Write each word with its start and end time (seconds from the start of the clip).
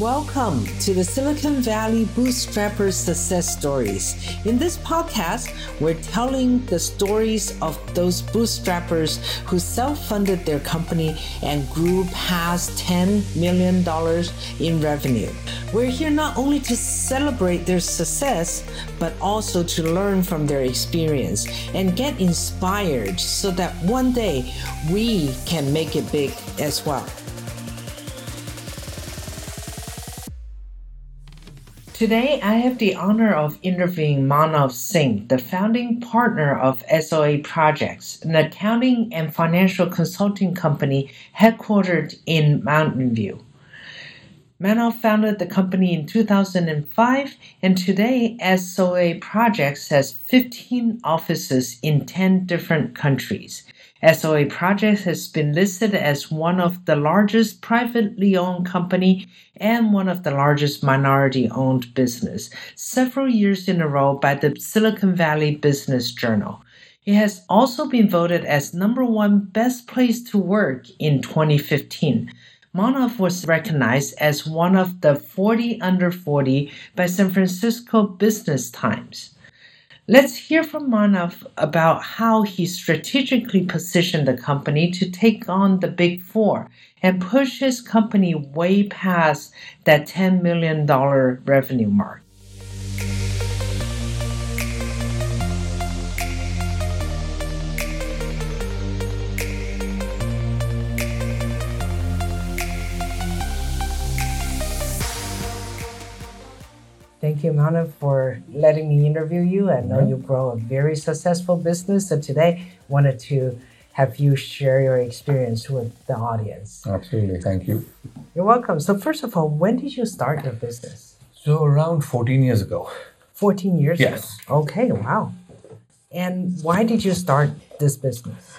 Welcome 0.00 0.64
to 0.78 0.94
the 0.94 1.04
Silicon 1.04 1.60
Valley 1.60 2.06
Bootstrappers 2.16 2.94
Success 2.94 3.54
Stories. 3.54 4.16
In 4.46 4.56
this 4.56 4.78
podcast, 4.78 5.52
we're 5.78 6.00
telling 6.00 6.64
the 6.64 6.78
stories 6.78 7.60
of 7.60 7.76
those 7.94 8.22
bootstrappers 8.22 9.18
who 9.44 9.58
self 9.58 10.08
funded 10.08 10.46
their 10.46 10.60
company 10.60 11.20
and 11.42 11.68
grew 11.68 12.04
past 12.14 12.78
$10 12.78 13.36
million 13.36 13.84
in 14.58 14.80
revenue. 14.80 15.30
We're 15.74 15.90
here 15.90 16.08
not 16.08 16.38
only 16.38 16.60
to 16.60 16.76
celebrate 16.78 17.66
their 17.66 17.80
success, 17.80 18.64
but 18.98 19.12
also 19.20 19.62
to 19.62 19.82
learn 19.82 20.22
from 20.22 20.46
their 20.46 20.62
experience 20.62 21.46
and 21.74 21.94
get 21.94 22.18
inspired 22.18 23.20
so 23.20 23.50
that 23.50 23.74
one 23.84 24.14
day 24.14 24.54
we 24.90 25.34
can 25.44 25.70
make 25.74 25.94
it 25.94 26.10
big 26.10 26.32
as 26.58 26.86
well. 26.86 27.06
Today, 32.00 32.40
I 32.40 32.54
have 32.54 32.78
the 32.78 32.94
honor 32.94 33.30
of 33.30 33.58
interviewing 33.62 34.26
Manav 34.26 34.72
Singh, 34.72 35.26
the 35.26 35.36
founding 35.36 36.00
partner 36.00 36.58
of 36.58 36.82
SOA 36.98 37.40
Projects, 37.40 38.22
an 38.22 38.34
accounting 38.34 39.12
and 39.12 39.34
financial 39.34 39.86
consulting 39.86 40.54
company 40.54 41.10
headquartered 41.36 42.18
in 42.24 42.64
Mountain 42.64 43.14
View. 43.14 43.44
Manav 44.58 44.94
founded 44.94 45.38
the 45.38 45.44
company 45.44 45.92
in 45.92 46.06
2005, 46.06 47.36
and 47.60 47.76
today 47.76 48.38
SOA 48.56 49.16
Projects 49.20 49.90
has 49.90 50.10
15 50.10 51.02
offices 51.04 51.78
in 51.82 52.06
10 52.06 52.46
different 52.46 52.94
countries. 52.94 53.62
SOA 54.02 54.46
Projects 54.46 55.02
has 55.02 55.28
been 55.28 55.52
listed 55.52 55.94
as 55.94 56.30
one 56.30 56.58
of 56.58 56.86
the 56.86 56.96
largest 56.96 57.60
privately 57.60 58.34
owned 58.34 58.64
company 58.64 59.28
and 59.56 59.92
one 59.92 60.08
of 60.08 60.22
the 60.22 60.30
largest 60.30 60.82
minority 60.82 61.50
owned 61.50 61.92
business 61.92 62.48
several 62.74 63.28
years 63.28 63.68
in 63.68 63.82
a 63.82 63.86
row 63.86 64.14
by 64.14 64.34
the 64.34 64.56
Silicon 64.58 65.14
Valley 65.14 65.54
Business 65.54 66.12
Journal. 66.12 66.62
It 67.04 67.12
has 67.12 67.44
also 67.50 67.88
been 67.88 68.08
voted 68.08 68.46
as 68.46 68.72
number 68.72 69.04
one 69.04 69.40
best 69.40 69.86
place 69.86 70.22
to 70.30 70.38
work 70.38 70.86
in 70.98 71.20
2015. 71.20 72.32
Manav 72.74 73.18
was 73.18 73.46
recognized 73.46 74.14
as 74.18 74.46
one 74.46 74.76
of 74.76 75.02
the 75.02 75.14
40 75.14 75.78
under 75.82 76.10
40 76.10 76.72
by 76.96 77.04
San 77.04 77.28
Francisco 77.28 78.06
Business 78.06 78.70
Times. 78.70 79.34
Let's 80.12 80.34
hear 80.34 80.64
from 80.64 80.90
Manav 80.90 81.46
about 81.56 82.02
how 82.02 82.42
he 82.42 82.66
strategically 82.66 83.64
positioned 83.64 84.26
the 84.26 84.36
company 84.36 84.90
to 84.90 85.08
take 85.08 85.48
on 85.48 85.78
the 85.78 85.86
big 85.86 86.20
four 86.20 86.68
and 87.00 87.20
push 87.22 87.60
his 87.60 87.80
company 87.80 88.34
way 88.34 88.88
past 88.88 89.54
that 89.84 90.08
$10 90.08 90.42
million 90.42 90.84
revenue 90.84 91.90
mark. 91.90 92.19
Thank 107.50 107.74
Manav, 107.74 107.92
for 107.94 108.40
letting 108.52 108.88
me 108.88 109.06
interview 109.06 109.40
you. 109.40 109.70
I 109.70 109.80
know 109.80 109.96
mm-hmm. 109.96 110.10
you 110.10 110.16
grow 110.18 110.50
a 110.50 110.56
very 110.56 110.94
successful 110.94 111.56
business. 111.56 112.08
So 112.08 112.20
today, 112.20 112.72
wanted 112.88 113.18
to 113.30 113.58
have 113.94 114.18
you 114.18 114.36
share 114.36 114.80
your 114.80 114.98
experience 114.98 115.68
with 115.68 116.06
the 116.06 116.14
audience. 116.14 116.86
Absolutely. 116.86 117.40
Thank 117.40 117.66
you. 117.66 117.84
You're 118.36 118.44
welcome. 118.44 118.78
So 118.78 118.96
first 118.96 119.24
of 119.24 119.36
all, 119.36 119.48
when 119.48 119.78
did 119.78 119.96
you 119.96 120.06
start 120.06 120.44
your 120.44 120.52
business? 120.52 121.16
So 121.34 121.64
around 121.64 122.02
14 122.02 122.42
years 122.42 122.62
ago. 122.62 122.88
14 123.34 123.78
years 123.78 123.98
yes. 123.98 124.38
ago? 124.44 124.54
Okay, 124.60 124.92
wow. 124.92 125.32
And 126.12 126.62
why 126.62 126.84
did 126.84 127.04
you 127.04 127.14
start 127.14 127.50
this 127.80 127.96
business? 127.96 128.58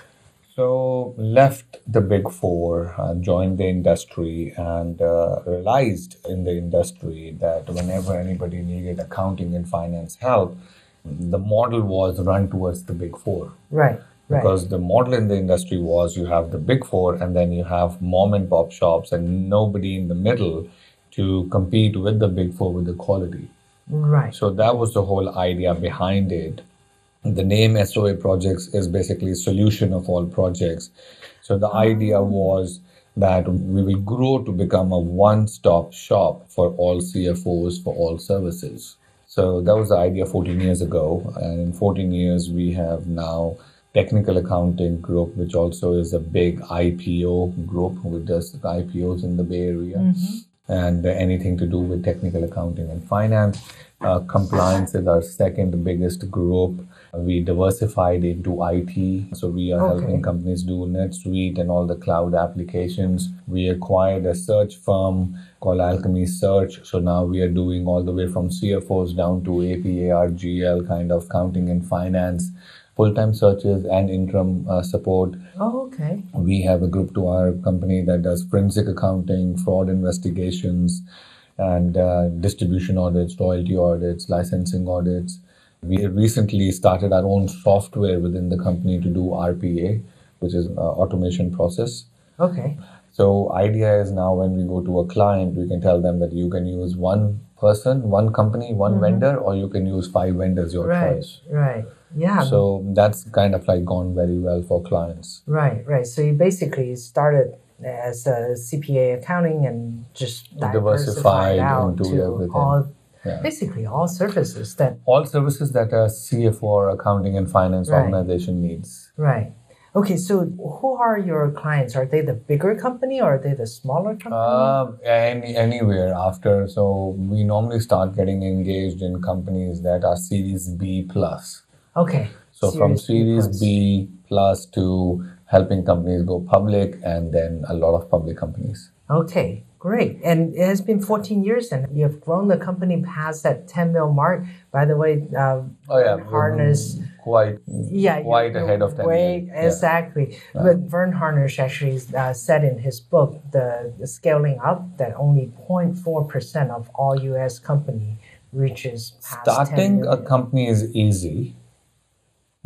So 0.55 1.13
left 1.17 1.77
the 1.87 2.01
big 2.01 2.29
four, 2.29 2.93
uh, 2.97 3.15
joined 3.15 3.57
the 3.57 3.67
industry, 3.67 4.53
and 4.57 5.01
uh, 5.01 5.39
realized 5.45 6.17
in 6.27 6.43
the 6.43 6.51
industry 6.51 7.37
that 7.39 7.69
whenever 7.69 8.17
anybody 8.19 8.61
needed 8.61 8.99
accounting 8.99 9.55
and 9.55 9.67
finance 9.67 10.15
help, 10.15 10.57
the 11.05 11.39
model 11.39 11.81
was 11.81 12.19
run 12.19 12.49
towards 12.49 12.83
the 12.83 12.93
big 12.93 13.17
four. 13.17 13.53
Right. 13.69 14.01
Because 14.29 14.67
the 14.67 14.77
model 14.77 15.13
in 15.13 15.29
the 15.29 15.37
industry 15.37 15.77
was 15.77 16.17
you 16.17 16.25
have 16.25 16.51
the 16.51 16.57
big 16.57 16.85
four, 16.85 17.15
and 17.15 17.33
then 17.33 17.53
you 17.53 17.63
have 17.63 18.01
mom 18.01 18.33
and 18.33 18.49
pop 18.49 18.71
shops, 18.71 19.13
and 19.13 19.49
nobody 19.49 19.95
in 19.95 20.09
the 20.09 20.15
middle 20.15 20.67
to 21.11 21.47
compete 21.49 21.95
with 21.95 22.19
the 22.19 22.27
big 22.27 22.53
four 22.53 22.73
with 22.73 22.85
the 22.85 22.93
quality. 22.93 23.49
Right. 23.89 24.35
So 24.35 24.49
that 24.51 24.77
was 24.77 24.93
the 24.93 25.03
whole 25.03 25.37
idea 25.37 25.73
behind 25.75 26.31
it 26.31 26.61
the 27.23 27.43
name 27.43 27.83
SOA 27.85 28.15
projects 28.15 28.67
is 28.69 28.87
basically 28.87 29.35
solution 29.35 29.93
of 29.93 30.09
all 30.09 30.25
projects. 30.25 30.89
So 31.41 31.57
the 31.57 31.69
idea 31.69 32.21
was 32.21 32.79
that 33.17 33.47
we 33.47 33.83
will 33.83 33.99
grow 33.99 34.43
to 34.43 34.51
become 34.51 34.91
a 34.91 34.99
one-stop 34.99 35.93
shop 35.93 36.49
for 36.49 36.69
all 36.75 37.01
CFOs 37.01 37.83
for 37.83 37.93
all 37.93 38.17
services. 38.17 38.95
So 39.27 39.61
that 39.61 39.75
was 39.75 39.89
the 39.89 39.97
idea 39.97 40.25
14 40.25 40.59
years 40.59 40.81
ago, 40.81 41.33
and 41.37 41.59
in 41.59 41.73
14 41.73 42.11
years 42.11 42.49
we 42.49 42.73
have 42.73 43.07
now 43.07 43.57
technical 43.93 44.37
accounting 44.37 44.99
group, 45.01 45.35
which 45.35 45.53
also 45.53 45.93
is 45.93 46.13
a 46.13 46.19
big 46.19 46.59
IPO 46.61 47.65
group, 47.67 48.03
which 48.03 48.25
does 48.25 48.53
IPOs 48.55 49.23
in 49.23 49.37
the 49.37 49.43
Bay 49.43 49.67
Area, 49.67 49.97
mm-hmm. 49.97 50.71
and 50.73 51.05
anything 51.05 51.57
to 51.57 51.67
do 51.67 51.79
with 51.79 52.03
technical 52.03 52.43
accounting 52.43 52.89
and 52.89 53.07
finance. 53.07 53.61
Uh, 53.99 54.19
compliance 54.21 54.95
is 54.95 55.05
our 55.05 55.21
second 55.21 55.83
biggest 55.83 56.29
group 56.31 56.85
we 57.13 57.41
diversified 57.41 58.23
into 58.23 58.63
IT. 58.63 59.35
So 59.35 59.49
we 59.49 59.73
are 59.73 59.85
okay. 59.85 59.99
helping 59.99 60.21
companies 60.21 60.63
do 60.63 60.85
NetSuite 60.85 61.59
and 61.59 61.69
all 61.69 61.85
the 61.85 61.95
cloud 61.95 62.33
applications. 62.33 63.29
We 63.47 63.67
acquired 63.67 64.25
a 64.25 64.33
search 64.33 64.77
firm 64.77 65.37
called 65.59 65.81
Alchemy 65.81 66.25
Search. 66.25 66.85
So 66.85 66.99
now 66.99 67.23
we 67.23 67.41
are 67.41 67.49
doing 67.49 67.85
all 67.85 68.03
the 68.03 68.13
way 68.13 68.27
from 68.27 68.49
CFOs 68.49 69.15
down 69.15 69.43
to 69.43 69.51
APAR, 69.51 70.31
GL 70.31 70.87
kind 70.87 71.11
of 71.11 71.27
counting 71.29 71.69
and 71.69 71.85
finance 71.85 72.51
full-time 72.95 73.33
searches 73.33 73.85
and 73.85 74.09
interim 74.09 74.67
uh, 74.69 74.83
support. 74.83 75.33
Oh, 75.59 75.87
okay. 75.87 76.21
We 76.33 76.61
have 76.63 76.83
a 76.83 76.87
group 76.87 77.13
to 77.15 77.27
our 77.27 77.53
company 77.53 78.03
that 78.03 78.21
does 78.21 78.43
forensic 78.43 78.87
accounting, 78.87 79.57
fraud 79.57 79.89
investigations, 79.89 81.01
and 81.57 81.97
uh, 81.97 82.29
distribution 82.29 82.97
audits, 82.97 83.39
royalty 83.39 83.77
audits, 83.77 84.29
licensing 84.29 84.87
audits. 84.87 85.39
We 85.83 86.05
recently 86.05 86.71
started 86.71 87.11
our 87.11 87.23
own 87.23 87.47
software 87.47 88.19
within 88.19 88.49
the 88.49 88.57
company 88.57 88.99
to 88.99 89.07
do 89.07 89.31
RPA, 89.31 90.03
which 90.39 90.53
is 90.53 90.67
uh, 90.77 90.79
automation 90.79 91.51
process. 91.51 92.05
Okay. 92.39 92.77
So 93.11 93.51
idea 93.53 93.99
is 94.01 94.11
now 94.11 94.33
when 94.33 94.55
we 94.55 94.63
go 94.63 94.81
to 94.81 94.99
a 94.99 95.07
client, 95.07 95.55
we 95.55 95.67
can 95.67 95.81
tell 95.81 96.01
them 96.01 96.19
that 96.19 96.33
you 96.33 96.49
can 96.49 96.65
use 96.65 96.95
one 96.95 97.41
person, 97.59 98.03
one 98.03 98.31
company, 98.31 98.73
one 98.73 98.93
mm-hmm. 98.93 99.01
vendor, 99.01 99.37
or 99.37 99.55
you 99.55 99.67
can 99.69 99.85
use 99.85 100.07
five 100.07 100.35
vendors, 100.35 100.73
your 100.73 100.87
right, 100.87 101.15
choice. 101.15 101.41
Right. 101.49 101.85
Yeah. 102.15 102.43
So 102.43 102.85
that's 102.95 103.23
kind 103.25 103.53
of 103.53 103.67
like 103.67 103.83
gone 103.83 104.15
very 104.15 104.37
well 104.37 104.61
for 104.61 104.81
clients. 104.81 105.41
Right. 105.45 105.85
Right. 105.85 106.05
So 106.05 106.21
you 106.21 106.33
basically 106.33 106.95
started 106.95 107.55
as 107.83 108.27
a 108.27 108.55
CPA 108.55 109.19
accounting 109.19 109.65
and 109.65 110.05
just 110.13 110.57
diversified, 110.57 110.73
diversified 110.73 111.59
out 111.59 111.89
into 111.89 112.03
to 112.03 112.23
everything. 112.23 112.51
all 112.53 112.87
yeah. 113.25 113.39
basically 113.41 113.85
all 113.85 114.07
services 114.07 114.75
that 114.75 114.99
all 115.05 115.25
services 115.25 115.71
that 115.73 115.93
a 115.93 116.07
CFO 116.07 116.63
or 116.63 116.89
accounting 116.89 117.37
and 117.37 117.49
finance 117.49 117.89
right. 117.89 118.03
organization 118.03 118.61
needs. 118.61 119.11
Right. 119.17 119.53
Okay, 119.93 120.15
so 120.15 120.45
who 120.45 120.95
are 120.95 121.19
your 121.19 121.51
clients? 121.51 121.97
Are 121.97 122.05
they 122.05 122.21
the 122.21 122.33
bigger 122.33 122.75
company 122.75 123.19
or 123.19 123.35
are 123.35 123.37
they 123.37 123.53
the 123.53 123.67
smaller 123.67 124.15
company? 124.15 124.35
Uh, 124.35 124.85
any, 125.03 125.53
anywhere 125.57 126.13
after. 126.13 126.65
So 126.69 127.15
we 127.17 127.43
normally 127.43 127.81
start 127.81 128.15
getting 128.15 128.43
engaged 128.43 129.01
in 129.01 129.21
companies 129.21 129.81
that 129.81 130.05
are 130.05 130.15
Series 130.15 130.69
B 130.69 131.05
plus. 131.09 131.63
Okay. 131.97 132.29
So 132.51 132.69
series 132.69 132.79
from 132.79 132.97
Series 132.97 133.47
B 133.47 133.51
plus. 133.51 133.59
B 133.59 134.09
plus 134.29 134.65
to 134.67 135.25
helping 135.47 135.83
companies 135.83 136.23
go 136.23 136.39
public 136.39 136.97
and 137.03 137.33
then 137.33 137.65
a 137.67 137.73
lot 137.73 137.93
of 137.93 138.09
public 138.09 138.37
companies. 138.37 138.91
Okay. 139.09 139.65
Great. 139.81 140.19
And 140.23 140.53
it 140.53 140.63
has 140.63 140.79
been 140.79 141.01
14 141.01 141.43
years 141.43 141.71
and 141.71 141.87
you 141.97 142.03
have 142.03 142.21
grown 142.21 142.49
the 142.49 142.57
company 142.57 143.01
past 143.01 143.41
that 143.41 143.67
10 143.67 143.93
mil 143.93 144.13
mark. 144.13 144.43
By 144.71 144.85
the 144.85 144.95
way, 144.95 145.27
uh, 145.35 145.63
oh, 145.89 145.97
yeah. 145.97 146.19
Harnish. 146.23 147.01
Quite, 147.23 147.57
yeah, 147.65 148.21
quite 148.21 148.55
ahead 148.55 148.83
of 148.83 148.95
10 148.95 149.07
way, 149.07 149.49
mil. 149.49 149.65
Exactly. 149.65 150.37
Yeah. 150.53 150.61
But 150.61 150.77
Verne 150.81 151.13
Harnish 151.13 151.57
actually 151.57 151.99
uh, 152.15 152.31
said 152.33 152.63
in 152.63 152.77
his 152.77 152.99
book, 152.99 153.41
the, 153.51 153.91
the 153.97 154.05
scaling 154.05 154.59
up, 154.63 154.99
that 154.99 155.15
only 155.17 155.51
0.4% 155.67 156.69
of 156.69 156.87
all 156.93 157.19
US 157.19 157.57
company 157.57 158.19
reaches 158.53 159.13
past 159.23 159.41
Starting 159.41 160.05
a 160.05 160.17
company 160.17 160.67
is 160.67 160.95
easy. 160.95 161.55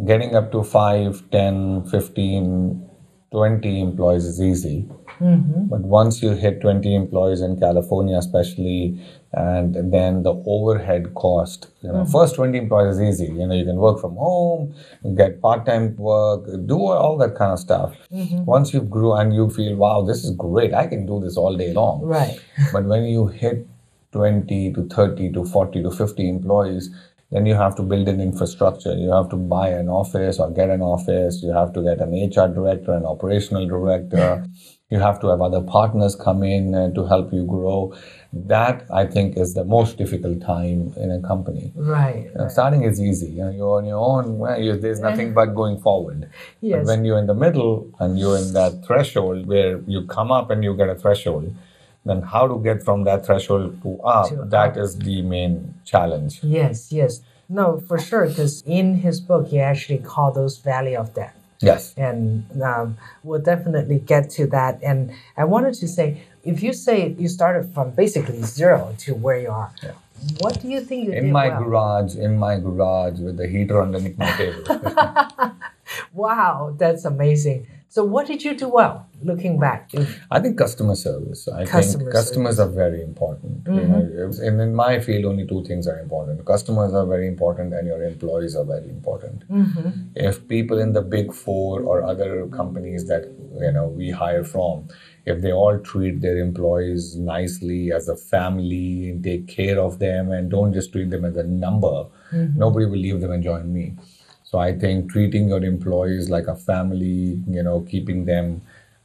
Getting 0.06 0.35
up 0.35 0.51
to 0.51 0.63
5, 0.63 1.31
10, 1.31 1.85
15, 1.85 2.89
20 3.31 3.81
employees 3.81 4.25
is 4.25 4.41
easy. 4.41 4.89
Mm-hmm. 5.19 5.67
But 5.67 5.81
once 5.81 6.21
you 6.21 6.31
hit 6.31 6.62
20 6.62 6.94
employees 6.95 7.41
in 7.41 7.59
California, 7.59 8.17
especially, 8.17 9.00
and 9.31 9.91
then 9.94 10.23
the 10.23 10.33
overhead 10.45 11.13
cost, 11.13 11.67
you 11.81 11.91
know, 11.91 12.06
first 12.06 12.35
20 12.35 12.57
employees 12.57 12.97
is 12.97 13.01
easy. 13.01 13.33
You 13.33 13.47
know, 13.47 13.53
you 13.53 13.65
can 13.65 13.77
work 13.77 14.00
from 14.00 14.15
home, 14.15 14.73
get 15.15 15.41
part 15.41 15.65
time 15.65 15.95
work, 15.97 16.45
do 16.65 16.79
all 16.79 17.17
that 17.17 17.35
kind 17.35 17.51
of 17.51 17.59
stuff. 17.59 17.95
Once 18.12 18.73
you 18.73 18.81
grew 18.81 19.13
and 19.13 19.33
you 19.33 19.50
feel, 19.50 19.75
wow, 19.75 20.01
this 20.01 20.23
is 20.23 20.31
great, 20.31 20.73
I 20.73 20.88
can 20.88 21.06
do 21.06 21.19
this 21.19 21.38
all 21.38 21.56
day 21.56 21.73
long. 21.73 22.01
Right. 22.01 22.39
But 22.73 22.85
when 22.85 23.06
you 23.06 23.27
hit 23.27 23.67
20 24.12 24.73
to 24.73 24.88
30 24.88 25.33
to 25.33 25.45
40 25.45 25.83
to 25.83 25.91
50 25.91 26.29
employees, 26.29 26.89
then 27.31 27.45
you 27.45 27.56
have 27.56 27.75
to 27.75 27.81
build 27.81 28.07
an 28.07 28.21
infrastructure. 28.21 28.94
You 28.94 29.12
have 29.12 29.29
to 29.29 29.35
buy 29.35 29.69
an 29.69 29.89
office 29.89 30.39
or 30.39 30.51
get 30.51 30.69
an 30.69 30.81
office. 30.81 31.41
You 31.44 31.51
have 31.51 31.73
to 31.73 31.81
get 31.83 32.00
an 32.00 32.13
HR 32.13 32.47
director, 32.47 32.94
an 32.94 33.06
operational 33.06 33.67
director. 33.67 34.45
You 34.91 34.99
have 34.99 35.19
to 35.21 35.27
have 35.27 35.41
other 35.41 35.61
partners 35.61 36.15
come 36.15 36.43
in 36.43 36.75
uh, 36.75 36.91
to 36.91 37.07
help 37.07 37.33
you 37.33 37.43
grow. 37.45 37.95
That 38.31 38.85
I 38.93 39.07
think 39.07 39.35
is 39.35 39.55
the 39.55 39.63
most 39.65 39.97
difficult 39.97 40.41
time 40.41 40.93
in 40.95 41.09
a 41.09 41.19
company. 41.27 41.71
Right. 41.75 42.25
You 42.25 42.37
know, 42.37 42.47
starting 42.49 42.83
is 42.83 43.01
easy. 43.01 43.31
You 43.31 43.45
know, 43.45 43.49
you're 43.49 43.77
on 43.77 43.85
your 43.85 43.97
own. 43.97 44.37
Well, 44.37 44.61
you, 44.61 44.77
there's 44.77 44.99
nothing 44.99 45.33
but 45.33 45.55
going 45.55 45.81
forward. 45.81 46.29
Yes. 46.61 46.85
But 46.85 46.85
when 46.85 47.05
you're 47.05 47.17
in 47.17 47.25
the 47.25 47.33
middle 47.33 47.89
and 47.99 48.19
you're 48.19 48.37
in 48.37 48.53
that 48.53 48.85
threshold 48.85 49.47
where 49.47 49.79
you 49.87 50.05
come 50.05 50.31
up 50.31 50.51
and 50.51 50.63
you 50.63 50.77
get 50.77 50.89
a 50.89 50.95
threshold, 50.95 51.55
then 52.05 52.21
how 52.21 52.47
to 52.47 52.61
get 52.61 52.83
from 52.83 53.05
that 53.05 53.25
threshold 53.25 53.81
to 53.81 53.99
up? 54.03 54.29
To 54.29 54.45
that 54.45 54.77
is 54.77 54.99
the 54.99 55.23
main 55.23 55.73
challenge. 55.83 56.41
Yes, 56.43 56.91
yes. 56.91 57.21
No, 57.49 57.79
for 57.79 57.97
sure, 57.97 58.27
because 58.27 58.61
in 58.67 58.97
his 58.97 59.19
book, 59.19 59.47
he 59.47 59.59
actually 59.59 59.97
called 59.97 60.35
those 60.35 60.59
valley 60.59 60.95
of 60.95 61.15
death. 61.15 61.35
Yes. 61.65 61.94
And 61.97 62.45
um, 62.62 62.97
we'll 63.23 63.41
definitely 63.41 64.00
get 64.00 64.29
to 64.31 64.47
that. 64.47 64.79
And 64.83 65.12
I 65.38 65.45
wanted 65.45 65.73
to 65.75 65.88
say, 65.88 66.21
if 66.44 66.62
you 66.63 66.73
say 66.73 67.15
you 67.17 67.27
started 67.27 67.73
from 67.73 67.91
basically 67.91 68.41
zero 68.44 68.95
to 69.00 69.13
where 69.15 69.39
you 69.39 69.50
are, 69.50 69.71
Yeah. 69.83 69.91
what 70.39 70.62
do 70.62 70.67
you 70.67 70.81
think 70.81 71.06
you 71.06 71.12
did? 71.12 71.17
In 71.19 71.23
did 71.25 71.33
my 71.33 71.47
well? 71.50 71.63
garage, 71.63 72.15
in 72.15 72.38
my 72.38 72.59
garage 72.59 73.19
with 73.19 73.38
the 73.38 73.47
heater 73.47 73.81
underneath 73.81 74.17
my 74.17 74.31
table. 74.38 74.63
Wow, 76.13 76.73
that's 76.77 77.06
amazing. 77.06 77.67
So, 77.95 78.03
what 78.03 78.27
did 78.27 78.44
you 78.44 78.53
do 78.57 78.68
well, 78.68 79.07
looking 79.24 79.57
back? 79.57 79.89
I 80.30 80.42
think 80.42 80.57
customer 80.57 80.95
service. 80.95 81.47
I 81.47 81.63
Customer 81.63 82.03
think 82.03 82.12
customers 82.12 82.59
are 82.59 82.68
very 82.68 83.01
important. 83.01 83.65
You 83.65 83.88
know, 83.88 84.01
mm-hmm. 84.01 84.44
and 84.45 84.59
in 84.59 84.75
my 84.75 85.00
field, 85.00 85.24
only 85.24 85.47
two 85.47 85.63
things 85.63 85.88
are 85.88 85.97
important. 85.97 86.44
Customers 86.45 86.94
are 86.94 87.06
very 87.06 87.25
important, 87.25 87.74
and 87.74 87.88
your 87.88 88.03
employees 88.03 88.53
are 88.57 88.65
very 88.65 88.89
important. 88.89 89.47
Mm-hmm. 89.50 89.92
If 90.13 90.45
people 90.50 90.77
in 90.80 90.92
the 90.92 91.01
big 91.01 91.33
four 91.33 91.83
or 91.83 92.03
other 92.03 92.47
companies 92.47 93.07
that 93.07 93.31
you 93.62 93.71
know 93.71 93.88
we 93.88 94.12
hire 94.12 94.44
from, 94.44 94.89
if 95.25 95.41
they 95.41 95.53
all 95.53 95.80
treat 95.80 96.19
their 96.19 96.38
employees 96.38 97.15
nicely 97.15 97.94
as 97.94 98.09
a 98.09 98.18
family 98.18 99.12
and 99.12 99.24
take 99.24 99.48
care 99.48 99.80
of 99.80 100.00
them 100.00 100.33
and 100.33 100.51
don't 100.51 100.74
just 100.74 100.91
treat 100.91 101.12
them 101.12 101.24
as 101.24 101.38
a 101.38 101.44
number, 101.44 101.95
mm-hmm. 102.33 102.59
nobody 102.59 102.86
will 102.88 103.03
leave 103.07 103.21
them 103.21 103.31
and 103.31 103.41
join 103.41 103.71
me. 103.71 103.94
So 104.45 104.59
I 104.59 104.71
think 104.77 105.12
treating 105.12 105.50
your 105.50 105.63
employees 105.63 106.30
like 106.30 106.47
a 106.47 106.56
family, 106.56 107.42
you 107.47 107.63
know, 107.63 107.81
keeping 107.81 108.25
them 108.25 108.62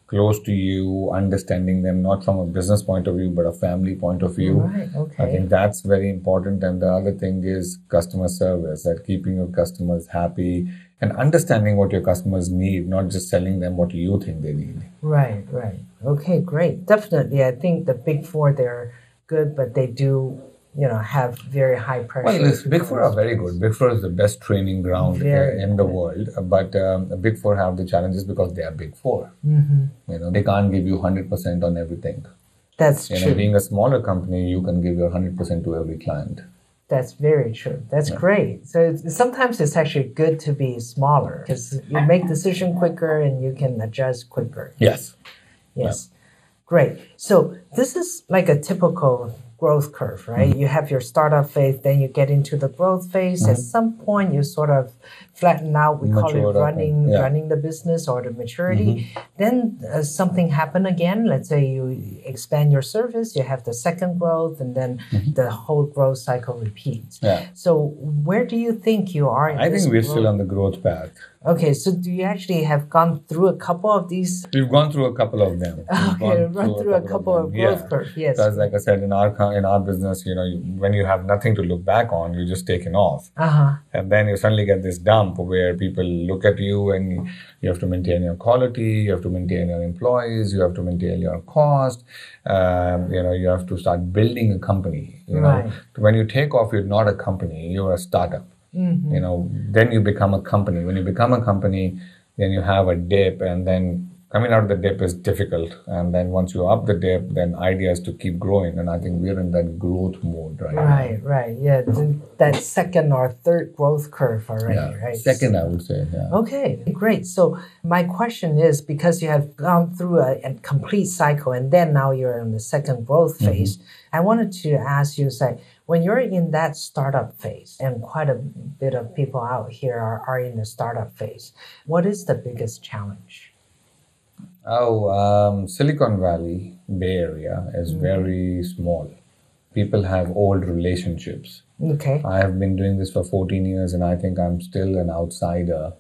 close 0.07 0.41
to 0.43 0.53
you, 0.53 1.11
understanding 1.13 1.83
them 1.83 2.03
not 2.03 2.25
from 2.25 2.39
a 2.39 2.45
business 2.45 2.83
point 2.83 3.07
of 3.07 3.15
view 3.17 3.31
but 3.31 3.47
a 3.47 3.53
family 3.53 3.95
point 3.95 4.23
of 4.23 4.35
view. 4.37 4.55
Right, 4.55 4.91
okay. 4.95 5.25
I 5.25 5.27
think 5.31 5.49
that's 5.49 5.83
very 5.83 6.11
important. 6.11 6.63
And 6.65 6.83
the 6.83 6.93
other 6.93 7.13
thing 7.13 7.45
is 7.45 7.79
customer 7.89 8.29
service, 8.29 8.83
that 8.83 9.05
keeping 9.07 9.37
your 9.37 9.47
customers 9.47 10.09
happy 10.09 10.69
and 11.01 11.13
understanding 11.13 11.77
what 11.77 11.93
your 11.93 12.03
customers 12.03 12.51
need, 12.51 12.89
not 12.89 13.09
just 13.09 13.29
selling 13.29 13.61
them 13.61 13.77
what 13.77 13.95
you 13.95 14.21
think 14.21 14.43
they 14.43 14.53
need. 14.53 14.83
Right, 15.01 15.45
right. 15.51 15.81
Okay, 16.05 16.41
great. 16.41 16.87
Definitely. 16.87 17.43
I 17.45 17.53
think 17.53 17.87
the 17.87 17.95
big 17.95 18.27
four, 18.27 18.53
they're 18.53 18.93
good, 19.27 19.57
but 19.57 19.75
they 19.75 19.87
do, 19.87 20.43
you 20.77 20.87
know, 20.87 20.99
have 20.99 21.39
very 21.41 21.77
high 21.77 22.03
pressure. 22.05 22.27
Well, 22.27 22.43
this 22.51 22.63
Big 22.63 22.85
Four 22.85 23.01
are 23.03 23.13
very 23.13 23.35
good. 23.37 23.61
Big 23.61 23.75
Four 23.75 23.91
is 23.91 24.03
the 24.03 24.09
best 24.09 24.41
training 24.41 24.83
ground 24.83 25.17
Very 25.17 25.61
in 25.63 25.77
the 25.77 25.85
world. 25.85 26.29
Uh, 26.37 26.43
But 26.43 26.75
um, 26.77 27.21
Big 27.21 27.39
Four 27.39 27.57
have 27.57 27.77
the 27.77 27.85
challenges 27.85 28.25
because 28.25 28.55
they 28.55 28.63
are 28.63 28.71
Big 28.71 28.95
4 28.95 29.33
Mhm. 29.47 29.89
You 30.09 30.19
know, 30.21 30.31
they 30.31 30.43
can't 30.43 30.71
give 30.71 30.87
you 30.87 30.97
100% 30.99 31.65
on 31.65 31.77
everything. 31.77 32.25
That's 32.79 33.11
You 33.11 33.17
know, 33.21 33.27
true. 33.27 33.35
being 33.35 33.55
a 33.55 33.61
smaller 33.61 34.01
company, 34.01 34.49
you 34.49 34.63
can 34.63 34.81
give 34.81 34.97
your 34.97 35.11
100% 35.11 35.65
to 35.65 35.77
every 35.77 35.99
client. 35.99 36.41
That's 36.89 37.13
very 37.13 37.53
true. 37.53 37.83
That's 37.89 38.11
great. 38.11 38.67
So 38.67 38.81
it's, 38.81 39.15
sometimes 39.15 39.61
it's 39.61 39.77
actually 39.77 40.09
good 40.23 40.41
to 40.41 40.53
be 40.53 40.81
smaller 40.81 41.45
because 41.47 41.81
you 41.89 42.01
make 42.01 42.27
decision 42.27 42.77
quicker 42.77 43.21
and 43.21 43.43
you 43.45 43.53
can 43.53 43.81
adjust 43.81 44.29
quicker. 44.29 44.73
Yes. 44.79 45.15
Yes. 45.77 46.11
Great. 46.67 46.99
So 47.17 47.57
this 47.77 47.95
is 47.97 48.25
like 48.29 48.49
a 48.49 48.59
typical 48.59 49.33
growth 49.61 49.93
curve, 49.93 50.27
right? 50.27 50.51
Mm-hmm. 50.51 50.61
You 50.63 50.69
have 50.77 50.91
your 50.91 51.01
startup 51.13 51.47
phase, 51.51 51.77
then 51.87 52.01
you 52.01 52.09
get 52.09 52.29
into 52.31 52.57
the 52.57 52.69
growth 52.79 53.05
phase. 53.13 53.47
At 53.47 53.59
some 53.59 53.89
point, 54.09 54.33
you 54.37 54.43
sort 54.43 54.71
of 54.79 54.85
flatten 55.41 55.77
out. 55.77 55.95
We 56.03 56.09
call 56.11 56.31
it 56.35 56.41
running, 56.67 56.97
yeah. 56.97 57.15
Mm-hmm. 57.15 57.23
running 57.27 57.49
the 57.55 57.57
business 57.69 58.09
or 58.09 58.19
the 58.23 58.31
maturity. 58.43 58.93
Then 59.37 59.79
uh, 59.93 60.03
something 60.03 60.49
happen 60.63 60.87
again. 60.87 61.27
Let's 61.27 61.49
say 61.53 61.61
you 61.77 61.85
expand 62.25 62.73
your 62.73 62.83
service, 62.97 63.29
you 63.37 63.43
have 63.53 63.63
the 63.65 63.75
second 63.87 64.19
growth, 64.19 64.57
and 64.65 64.75
then 64.81 64.91
Mm-hmm. 65.11 65.33
the 65.41 65.51
whole 65.51 65.85
growth 65.97 66.19
cycle 66.19 66.55
repeats. 66.67 67.15
Yeah. 67.23 67.41
So 67.65 67.71
where 68.29 68.45
do 68.53 68.57
you 68.57 68.73
think 68.87 69.15
you 69.19 69.29
are? 69.29 69.49
In 69.51 69.59
I 69.59 69.69
think 69.71 69.83
we're 69.85 70.01
growth- 70.01 70.11
still 70.15 70.27
on 70.33 70.39
the 70.43 70.49
growth 70.55 70.79
path. 70.83 71.11
Okay, 71.47 71.73
so 71.73 71.91
do 71.97 72.11
you 72.11 72.23
actually 72.25 72.65
have 72.65 72.91
gone 72.91 73.25
through 73.27 73.49
a 73.49 73.57
couple 73.57 73.91
of 73.91 74.11
these? 74.11 74.45
We've 74.53 74.69
gone 74.69 74.93
through 74.93 75.07
a 75.07 75.15
couple 75.15 75.41
of 75.41 75.59
them. 75.59 75.87
We've 75.89 76.09
Okay, 76.13 76.19
gone 76.45 76.53
run 76.53 76.79
through 76.79 76.93
a 76.93 77.01
couple 77.01 77.35
of 77.35 77.45
them. 77.51 77.61
growth 77.63 77.81
Yeah. 77.81 77.89
curve. 77.89 78.09
Yes. 78.15 78.37
Because, 78.37 78.59
like 78.59 78.75
I 78.75 78.77
said, 78.77 79.03
in 79.03 79.11
our 79.11 79.29
in 79.59 79.65
our 79.65 79.81
business, 79.81 80.27
you 80.27 80.35
know, 80.35 80.45
you, 80.45 80.59
when 80.83 80.93
you 80.93 81.07
have 81.07 81.25
nothing 81.25 81.55
to 81.55 81.63
look 81.63 81.83
back 81.83 82.13
on, 82.13 82.35
you're 82.35 82.47
just 82.47 82.67
taking 82.67 82.95
off, 82.95 83.31
Uh 83.39 83.49
huh. 83.49 83.71
and 83.95 84.13
then 84.13 84.29
you 84.29 84.37
suddenly 84.37 84.67
get 84.67 84.83
this 84.83 84.99
dump 84.99 85.39
where 85.39 85.75
people 85.85 86.05
look 86.05 86.45
at 86.45 86.59
you, 86.59 86.91
and 86.91 87.27
you 87.63 87.71
have 87.71 87.81
to 87.87 87.87
maintain 87.87 88.23
your 88.23 88.35
quality, 88.35 88.91
you 89.07 89.11
have 89.17 89.23
to 89.23 89.31
maintain 89.31 89.71
your 89.71 89.83
employees, 89.83 90.53
you 90.53 90.61
have 90.61 90.75
to 90.75 90.83
maintain 90.83 91.21
your 91.23 91.41
cost. 91.57 92.05
Um, 92.45 93.11
you 93.11 93.23
know, 93.23 93.33
you 93.33 93.49
have 93.49 93.65
to 93.73 93.79
start 93.79 94.13
building 94.13 94.53
a 94.53 94.59
company. 94.59 95.05
You 95.27 95.41
know, 95.41 95.49
Right. 95.57 95.73
when 96.07 96.15
you 96.23 96.27
take 96.27 96.53
off, 96.55 96.71
you're 96.75 96.91
not 96.97 97.09
a 97.09 97.15
company; 97.29 97.69
you're 97.79 97.95
a 97.95 97.99
startup. 98.09 98.47
Mm-hmm. 98.75 99.15
You 99.15 99.21
know, 99.21 99.51
then 99.71 99.93
you 99.93 100.01
become 100.01 100.35
a 100.35 100.41
company. 100.43 100.85
When 100.85 100.97
you 100.97 101.03
become 101.05 101.33
a 101.33 101.43
company, 101.45 101.99
then 102.37 102.51
you 102.53 102.63
have 102.63 102.89
a 102.89 102.95
dip, 102.97 103.41
and 103.41 103.67
then 103.67 104.07
coming 104.33 104.53
out 104.53 104.63
of 104.63 104.69
the 104.69 104.77
dip 104.77 105.03
is 105.03 105.13
difficult. 105.13 105.75
And 105.89 106.15
then 106.15 106.29
once 106.29 106.55
you're 106.55 106.71
up 106.71 106.87
the 106.87 106.95
dip, 106.95 107.31
then 107.31 107.57
idea 107.57 107.91
is 107.91 107.99
to 108.01 108.13
keep 108.13 108.39
growing. 108.39 108.79
And 108.79 108.89
I 108.89 108.97
think 109.01 109.21
we're 109.21 109.41
in 109.41 109.51
that 109.51 109.77
growth 109.77 110.23
mode 110.23 110.61
right, 110.61 110.75
Right, 110.77 111.23
right. 111.25 111.57
Yeah, 111.61 111.83
that 112.39 112.55
second 112.63 113.13
or 113.13 113.33
third 113.33 113.75
growth 113.75 114.13
curve 114.13 114.49
now. 114.49 114.55
already, 114.55 114.75
Yeah. 114.77 115.05
right? 115.05 115.17
Second, 115.17 115.57
I 115.57 115.65
would 115.65 115.83
say. 115.83 116.07
Yeah. 116.13 116.29
Okay, 116.33 116.81
great. 116.93 117.27
So 117.27 117.59
my 117.83 118.05
question 118.05 118.57
is 118.57 118.81
because 118.81 119.21
you 119.21 119.29
have 119.29 119.57
gone 119.57 119.95
through 119.97 120.21
a, 120.21 120.33
a 120.45 120.55
complete 120.63 121.07
cycle 121.07 121.51
and 121.51 121.73
then 121.73 121.93
now 121.93 122.13
you're 122.13 122.39
in 122.39 122.53
the 122.53 122.61
second 122.61 123.07
growth 123.09 123.37
Mm-hmm. 123.41 123.47
phase, 123.47 123.79
I 124.13 124.21
wanted 124.21 124.53
to 124.63 124.75
ask 124.75 125.19
you, 125.19 125.29
say, 125.31 125.61
when 125.91 126.05
you're 126.05 126.21
in 126.21 126.53
that 126.53 126.77
startup 126.77 127.37
phase, 127.43 127.77
and 127.81 128.01
quite 128.01 128.31
a 128.31 128.37
bit 128.37 128.95
of 128.95 129.13
people 129.13 129.41
out 129.43 129.73
here 129.73 129.99
are, 129.99 130.23
are 130.25 130.39
in 130.39 130.57
the 130.57 130.65
startup 130.65 131.19
phase, 131.19 131.53
what 131.85 132.07
is 132.07 132.27
the 132.27 132.35
biggest 132.35 132.81
challenge? 132.81 133.53
Oh, 134.65 135.11
um, 135.11 135.67
Silicon 135.67 136.21
Valley, 136.21 136.79
Bay 137.01 137.17
Area 137.17 137.57
is 137.75 137.91
Mm-hmm. 137.91 138.03
very 138.11 138.63
small. 138.63 139.13
People 139.75 140.05
have 140.05 140.31
old 140.45 140.65
relationships. 140.65 141.63
Okay. 141.95 142.23
I 142.25 142.37
have 142.39 142.57
been 142.61 142.77
doing 142.77 142.97
this 142.99 143.11
for 143.11 143.25
14 143.25 143.67
years 143.67 143.93
and 143.93 144.05
I 144.05 144.15
think 144.15 144.39
I'm 144.39 144.61
still 144.61 144.97
an 144.97 145.11
outsider. 145.11 145.93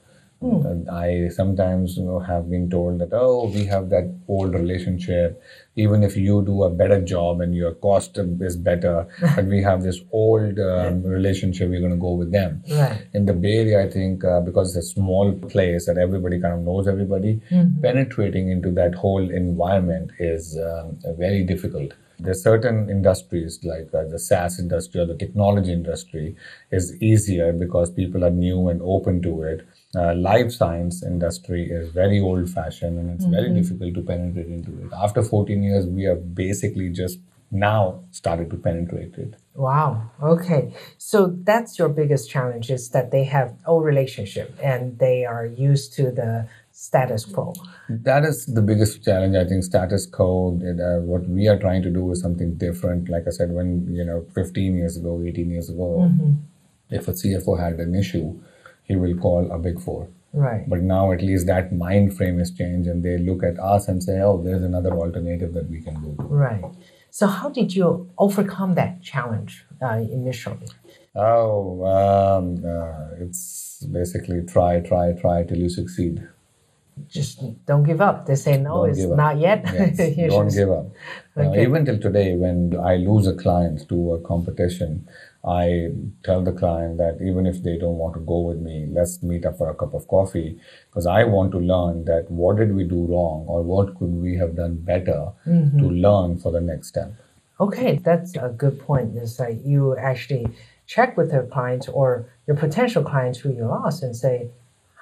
And 0.42 0.88
I 0.88 1.28
sometimes 1.28 1.96
you 1.98 2.04
know, 2.04 2.18
have 2.18 2.50
been 2.50 2.70
told 2.70 2.98
that, 3.00 3.10
oh, 3.12 3.50
we 3.54 3.66
have 3.66 3.90
that 3.90 4.14
old 4.26 4.54
relationship. 4.54 5.42
Even 5.76 6.02
if 6.02 6.16
you 6.16 6.42
do 6.44 6.62
a 6.62 6.70
better 6.70 7.00
job 7.00 7.40
and 7.40 7.54
your 7.54 7.74
cost 7.74 8.18
is 8.18 8.56
better, 8.56 9.06
but 9.36 9.44
we 9.44 9.62
have 9.62 9.82
this 9.82 10.00
old 10.12 10.58
um, 10.58 11.02
relationship, 11.02 11.68
we're 11.68 11.80
going 11.80 11.92
to 11.92 11.98
go 11.98 12.12
with 12.12 12.32
them. 12.32 12.62
Right. 12.70 13.06
In 13.12 13.26
the 13.26 13.34
Bay 13.34 13.58
Area, 13.58 13.84
I 13.84 13.90
think 13.90 14.24
uh, 14.24 14.40
because 14.40 14.74
it's 14.74 14.86
a 14.86 14.90
small 14.90 15.32
place 15.32 15.86
that 15.86 15.98
everybody 15.98 16.40
kind 16.40 16.54
of 16.54 16.60
knows 16.60 16.88
everybody, 16.88 17.40
penetrating 17.82 18.50
into 18.50 18.70
that 18.72 18.94
whole 18.94 19.30
environment 19.30 20.10
is 20.18 20.58
um, 20.58 20.98
very 21.18 21.44
difficult. 21.44 21.92
There's 22.22 22.42
certain 22.42 22.90
industries 22.90 23.60
like 23.64 23.88
uh, 23.94 24.04
the 24.04 24.18
SaaS 24.18 24.58
industry 24.58 25.00
or 25.00 25.06
the 25.06 25.16
technology 25.16 25.72
industry 25.72 26.36
is 26.70 26.94
easier 27.02 27.52
because 27.52 27.90
people 27.90 28.24
are 28.24 28.30
new 28.30 28.68
and 28.68 28.80
open 28.82 29.22
to 29.22 29.42
it. 29.42 29.66
Uh, 29.96 30.14
life 30.14 30.52
science 30.52 31.02
industry 31.02 31.68
is 31.68 31.90
very 31.90 32.20
old 32.20 32.48
fashioned 32.48 32.96
and 32.98 33.10
it's 33.10 33.24
very 33.24 33.52
difficult 33.52 33.92
to 33.94 34.02
penetrate 34.02 34.46
into 34.46 34.70
it. 34.82 34.92
After 34.92 35.22
14 35.22 35.62
years, 35.62 35.86
we 35.86 36.04
have 36.04 36.32
basically 36.34 36.90
just 36.90 37.18
now 37.50 38.04
started 38.12 38.48
to 38.50 38.56
penetrate 38.56 39.14
it. 39.16 39.34
Wow. 39.54 40.08
Okay. 40.22 40.72
So 40.98 41.34
that's 41.42 41.76
your 41.76 41.88
biggest 41.88 42.30
challenge 42.30 42.70
is 42.70 42.90
that 42.90 43.10
they 43.10 43.24
have 43.24 43.56
old 43.66 43.84
relationship 43.84 44.56
and 44.62 44.96
they 45.00 45.24
are 45.24 45.44
used 45.44 45.92
to 45.94 46.12
the 46.12 46.48
status 46.80 47.26
quo? 47.26 47.52
That 47.88 48.24
is 48.24 48.46
the 48.46 48.62
biggest 48.62 49.04
challenge. 49.04 49.36
I 49.36 49.44
think 49.44 49.64
status 49.64 50.06
quo. 50.06 50.58
Uh, 50.62 51.02
what 51.02 51.28
we 51.28 51.46
are 51.48 51.58
trying 51.58 51.82
to 51.82 51.90
do 51.90 52.10
is 52.12 52.20
something 52.20 52.54
different. 52.54 53.08
Like 53.08 53.24
I 53.26 53.30
said, 53.30 53.50
when 53.52 53.92
you 53.94 54.04
know, 54.04 54.24
15 54.34 54.76
years 54.76 54.96
ago, 54.96 55.22
18 55.24 55.50
years 55.50 55.68
ago, 55.68 56.08
Mm-hmm. 56.10 56.32
if 56.90 57.08
a 57.08 57.12
CFO 57.12 57.58
had 57.58 57.74
an 57.80 57.94
issue, 57.94 58.40
he 58.90 58.96
will 58.96 59.16
call 59.26 59.50
a 59.52 59.58
big 59.58 59.80
four. 59.80 60.08
Right. 60.32 60.68
But 60.72 60.80
now 60.82 61.04
at 61.12 61.22
least 61.22 61.46
that 61.46 61.72
mind 61.72 62.16
frame 62.16 62.38
has 62.42 62.50
changed, 62.60 62.88
and 62.88 63.02
they 63.06 63.16
look 63.18 63.42
at 63.50 63.56
us 63.74 63.88
and 63.88 64.02
say, 64.08 64.16
"Oh, 64.28 64.36
there's 64.46 64.62
another 64.70 64.92
alternative 65.04 65.54
that 65.58 65.68
we 65.74 65.80
can 65.86 65.96
do." 66.04 66.10
Right. 66.44 66.64
So 67.18 67.26
how 67.26 67.48
did 67.58 67.74
you 67.78 67.88
overcome 68.26 68.74
that 68.80 68.92
challenge 69.12 69.64
uh, 69.82 70.00
initially? 70.18 70.68
Oh, 71.16 71.84
um, 71.96 72.44
uh, 72.74 73.24
it's 73.24 73.82
basically 73.98 74.42
try, 74.54 74.72
try, 74.90 75.06
try 75.24 75.42
till 75.48 75.58
you 75.64 75.68
succeed. 75.68 76.14
Just 77.08 77.34
don't 77.66 77.82
give 77.90 78.00
up. 78.08 78.26
They 78.26 78.36
say 78.36 78.54
no, 78.58 78.74
Don't 78.86 78.90
it's 78.90 79.06
not 79.24 79.34
yet. 79.48 79.60
Yes, 79.64 79.96
don't 80.34 80.46
just- 80.46 80.56
give 80.60 80.70
up. 80.70 80.86
Now, 81.36 81.50
Okay. 81.50 81.62
even 81.66 81.84
till 81.86 81.98
today, 82.08 82.36
when 82.36 82.58
I 82.92 82.94
lose 83.08 83.26
a 83.26 83.34
client 83.44 83.88
to 83.90 83.98
a 84.16 84.18
competition, 84.32 84.92
I 85.44 85.92
tell 86.22 86.42
the 86.42 86.52
client 86.52 86.98
that 86.98 87.18
even 87.22 87.46
if 87.46 87.62
they 87.62 87.78
don't 87.78 87.96
want 87.96 88.14
to 88.14 88.20
go 88.20 88.40
with 88.40 88.58
me, 88.58 88.86
let's 88.90 89.22
meet 89.22 89.46
up 89.46 89.56
for 89.56 89.70
a 89.70 89.74
cup 89.74 89.94
of 89.94 90.06
coffee 90.06 90.58
because 90.90 91.06
I 91.06 91.24
want 91.24 91.52
to 91.52 91.58
learn 91.58 92.04
that 92.04 92.30
what 92.30 92.56
did 92.58 92.74
we 92.74 92.84
do 92.84 93.06
wrong 93.06 93.44
or 93.48 93.62
what 93.62 93.96
could 93.98 94.14
we 94.22 94.36
have 94.36 94.54
done 94.56 94.76
better 94.76 95.32
Mm-hmm. 95.46 95.78
to 95.78 95.86
learn 95.88 96.38
for 96.38 96.52
the 96.52 96.60
next 96.60 96.88
step. 96.88 97.12
Okay, 97.58 97.96
that's 98.04 98.36
a 98.36 98.48
good 98.50 98.78
point. 98.80 99.16
Is 99.16 99.38
like 99.40 99.58
you 99.64 99.96
actually 99.96 100.46
check 100.86 101.16
with 101.16 101.32
your 101.32 101.44
clients 101.44 101.88
or 101.88 102.26
your 102.46 102.56
potential 102.56 103.02
clients 103.02 103.38
who 103.38 103.50
you 103.52 103.64
lost 103.64 104.02
and 104.02 104.14
say, 104.14 104.50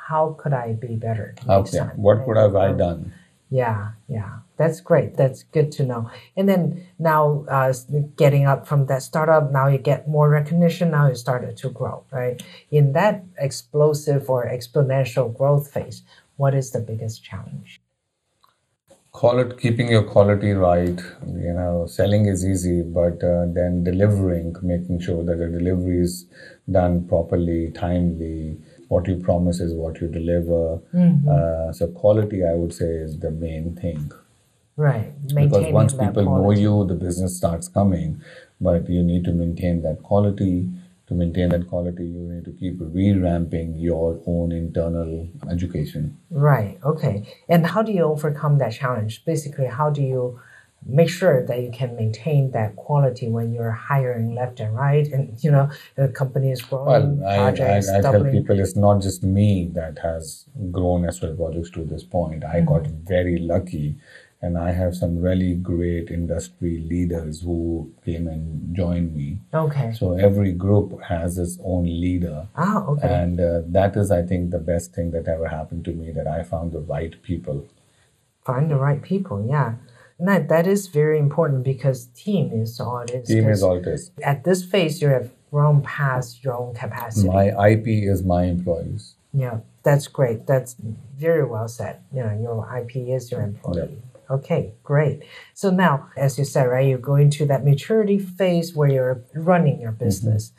how 0.09 0.37
could 0.38 0.52
I 0.52 0.73
be 0.73 0.95
better 0.97 1.35
next 1.47 1.75
Okay, 1.75 1.78
time? 1.78 1.97
what 2.02 2.25
could 2.25 2.37
have 2.37 2.57
I 2.57 2.73
done? 2.73 3.12
Yeah, 3.50 3.90
yeah, 4.09 4.38
that's 4.59 4.81
great. 4.81 5.17
That's 5.17 5.45
good 5.45 5.71
to 5.73 5.85
know. 5.85 6.11
And 6.37 6.49
then 6.49 6.87
now, 6.99 7.47
uh, 7.49 7.73
getting 8.17 8.45
up 8.45 8.67
from 8.67 8.87
that 8.87 9.03
startup, 9.03 9.53
now 9.53 9.69
you 9.69 9.79
get 9.79 10.09
more 10.09 10.29
recognition. 10.29 10.91
Now 10.91 11.09
you 11.09 11.15
started 11.15 11.57
to 11.59 11.71
grow, 11.71 12.05
right? 12.11 12.43
In 12.71 12.93
that 12.93 13.25
explosive 13.38 14.29
or 14.29 14.47
exponential 14.47 15.35
growth 15.35 15.73
phase, 15.73 16.03
what 16.37 16.55
is 16.55 16.73
the 16.73 16.81
biggest 16.81 17.25
challenge? 17.25 17.81
Call 19.12 19.38
it 19.38 19.59
keeping 19.59 19.88
your 19.88 20.03
quality 20.03 20.53
right. 20.53 21.00
You 21.27 21.55
know, 21.55 21.87
selling 21.88 22.27
is 22.27 22.45
easy, 22.45 22.83
but 22.83 23.23
uh, 23.23 23.47
then 23.49 23.85
delivering, 23.85 24.55
making 24.62 25.00
sure 25.00 25.25
that 25.25 25.38
the 25.38 25.49
delivery 25.49 26.00
is 26.00 26.27
done 26.71 27.07
properly, 27.07 27.71
timely. 27.71 28.59
What 28.88 29.07
you 29.07 29.17
promise 29.17 29.61
is 29.61 29.73
what 29.73 30.00
you 30.00 30.09
deliver. 30.09 30.79
Mm-hmm. 30.95 31.29
Uh, 31.29 31.73
so 31.73 31.88
quality, 31.88 32.45
I 32.45 32.55
would 32.55 32.73
say, 32.73 32.87
is 32.87 33.19
the 33.19 33.31
main 33.31 33.77
thing. 33.77 34.11
Right, 34.79 35.13
Because 35.27 35.73
once 35.73 35.93
people 35.93 36.23
know 36.23 36.53
you, 36.53 36.87
the 36.87 36.95
business 36.95 37.37
starts 37.37 37.67
coming. 37.67 38.23
But 38.61 38.89
you 38.89 39.03
need 39.03 39.25
to 39.25 39.33
maintain 39.33 39.83
that 39.83 40.05
quality. 40.05 40.69
To 41.09 41.15
maintain 41.15 41.49
that 41.49 41.69
quality, 41.69 42.05
you 42.05 42.21
need 42.21 42.45
to 42.45 42.53
keep 42.53 42.77
re-ramping 42.79 43.75
your 43.75 44.21
own 44.27 44.53
internal 44.53 45.27
education. 45.51 46.17
Right. 46.31 46.79
Okay. 46.85 47.25
And 47.49 47.67
how 47.67 47.83
do 47.83 47.91
you 47.91 48.03
overcome 48.03 48.59
that 48.59 48.73
challenge? 48.73 49.25
Basically, 49.25 49.67
how 49.67 49.91
do 49.91 50.03
you 50.03 50.39
make 50.87 51.11
sure 51.11 51.45
that 51.47 51.61
you 51.61 51.71
can 51.73 51.97
maintain 51.97 52.51
that 52.53 52.77
quality 52.77 53.29
when 53.29 53.53
you're 53.53 53.73
hiring 53.73 54.35
left 54.35 54.61
and 54.61 54.75
right, 54.75 55.07
and 55.09 55.43
you 55.43 55.51
know 55.51 55.69
the 55.97 56.09
company 56.09 56.53
is 56.53 56.63
growing, 56.63 57.19
Well, 57.19 57.29
I, 57.29 57.35
I, 57.35 57.39
projects 57.51 57.89
I 57.89 58.01
tell 58.01 58.13
doubling. 58.13 58.33
people 58.33 58.61
it's 58.61 58.77
not 58.77 59.03
just 59.03 59.23
me 59.23 59.71
that 59.75 59.99
has 59.99 60.47
grown 60.71 61.11
SOA 61.11 61.35
projects 61.35 61.71
to 61.71 61.85
this 61.85 62.05
point. 62.05 62.45
I 62.45 62.61
mm-hmm. 62.61 62.67
got 62.67 62.87
very 62.87 63.39
lucky, 63.39 63.97
and 64.40 64.57
I 64.57 64.71
have 64.71 64.95
some 64.95 65.18
really 65.18 65.54
great 65.54 66.11
industry 66.11 66.85
leaders 66.88 67.42
who 67.42 67.92
came 68.04 68.28
and 68.28 68.75
joined 68.75 69.14
me. 69.16 69.38
Okay. 69.52 69.92
So 69.92 70.12
every 70.12 70.52
group 70.52 71.00
has 71.02 71.38
its 71.38 71.59
own 71.64 71.85
leader. 71.85 72.47
Ah. 72.57 72.85
Okay. 72.87 73.09
And 73.09 73.40
uh, 73.40 73.62
that 73.66 73.97
is, 73.97 74.11
I 74.12 74.23
think, 74.23 74.50
the 74.50 74.61
best 74.61 74.95
thing 74.95 75.11
that 75.11 75.26
ever 75.26 75.49
happened 75.49 75.85
to 75.87 75.92
me 75.92 76.12
that 76.12 76.28
I 76.28 76.45
found 76.45 76.73
the 76.73 76.80
right 76.80 77.21
people. 77.23 77.66
Find 78.45 78.71
the 78.71 78.76
right 78.76 79.02
people. 79.02 79.45
Yeah. 79.49 79.75
And 80.18 80.28
that, 80.28 80.49
that 80.49 80.66
is 80.68 80.87
very 80.87 81.18
important 81.18 81.64
because 81.64 82.07
team 82.07 82.52
is 82.52 82.78
all 82.78 83.00
it 83.00 83.11
is. 83.11 83.28
Team 83.28 83.49
is 83.49 83.62
all 83.62 83.76
it 83.76 83.87
is. 83.87 84.12
At 84.23 84.45
this 84.45 84.64
phase, 84.64 85.02
you 85.02 85.09
have 85.09 85.30
grown 85.50 85.83
past 85.83 86.45
your 86.45 86.54
own 86.54 86.75
capacity. 86.75 87.28
My 87.28 87.71
IP 87.71 87.87
is 87.87 88.23
my 88.23 88.45
employees. 88.45 89.14
Yeah, 89.33 89.61
that's 89.83 90.09
great. 90.09 90.47
That's 90.47 90.75
very 91.16 91.45
well 91.45 91.68
said. 91.68 92.00
You 92.12 92.23
know, 92.23 92.38
your 92.40 92.78
IP 92.78 93.09
is 93.09 93.30
your 93.30 93.42
employee. 93.42 93.99
Okay, 94.31 94.75
great. 94.83 95.23
So 95.55 95.71
now, 95.71 96.11
as 96.17 96.39
you 96.39 96.45
said, 96.45 96.65
right, 96.65 96.87
you 96.87 96.99
go 96.99 97.17
into 97.17 97.47
that 97.47 97.65
maturity 97.65 98.19
phase 98.19 98.75
where 98.75 98.89
you're 98.89 99.25
running 99.35 99.81
your 99.81 99.93
business 99.93 100.53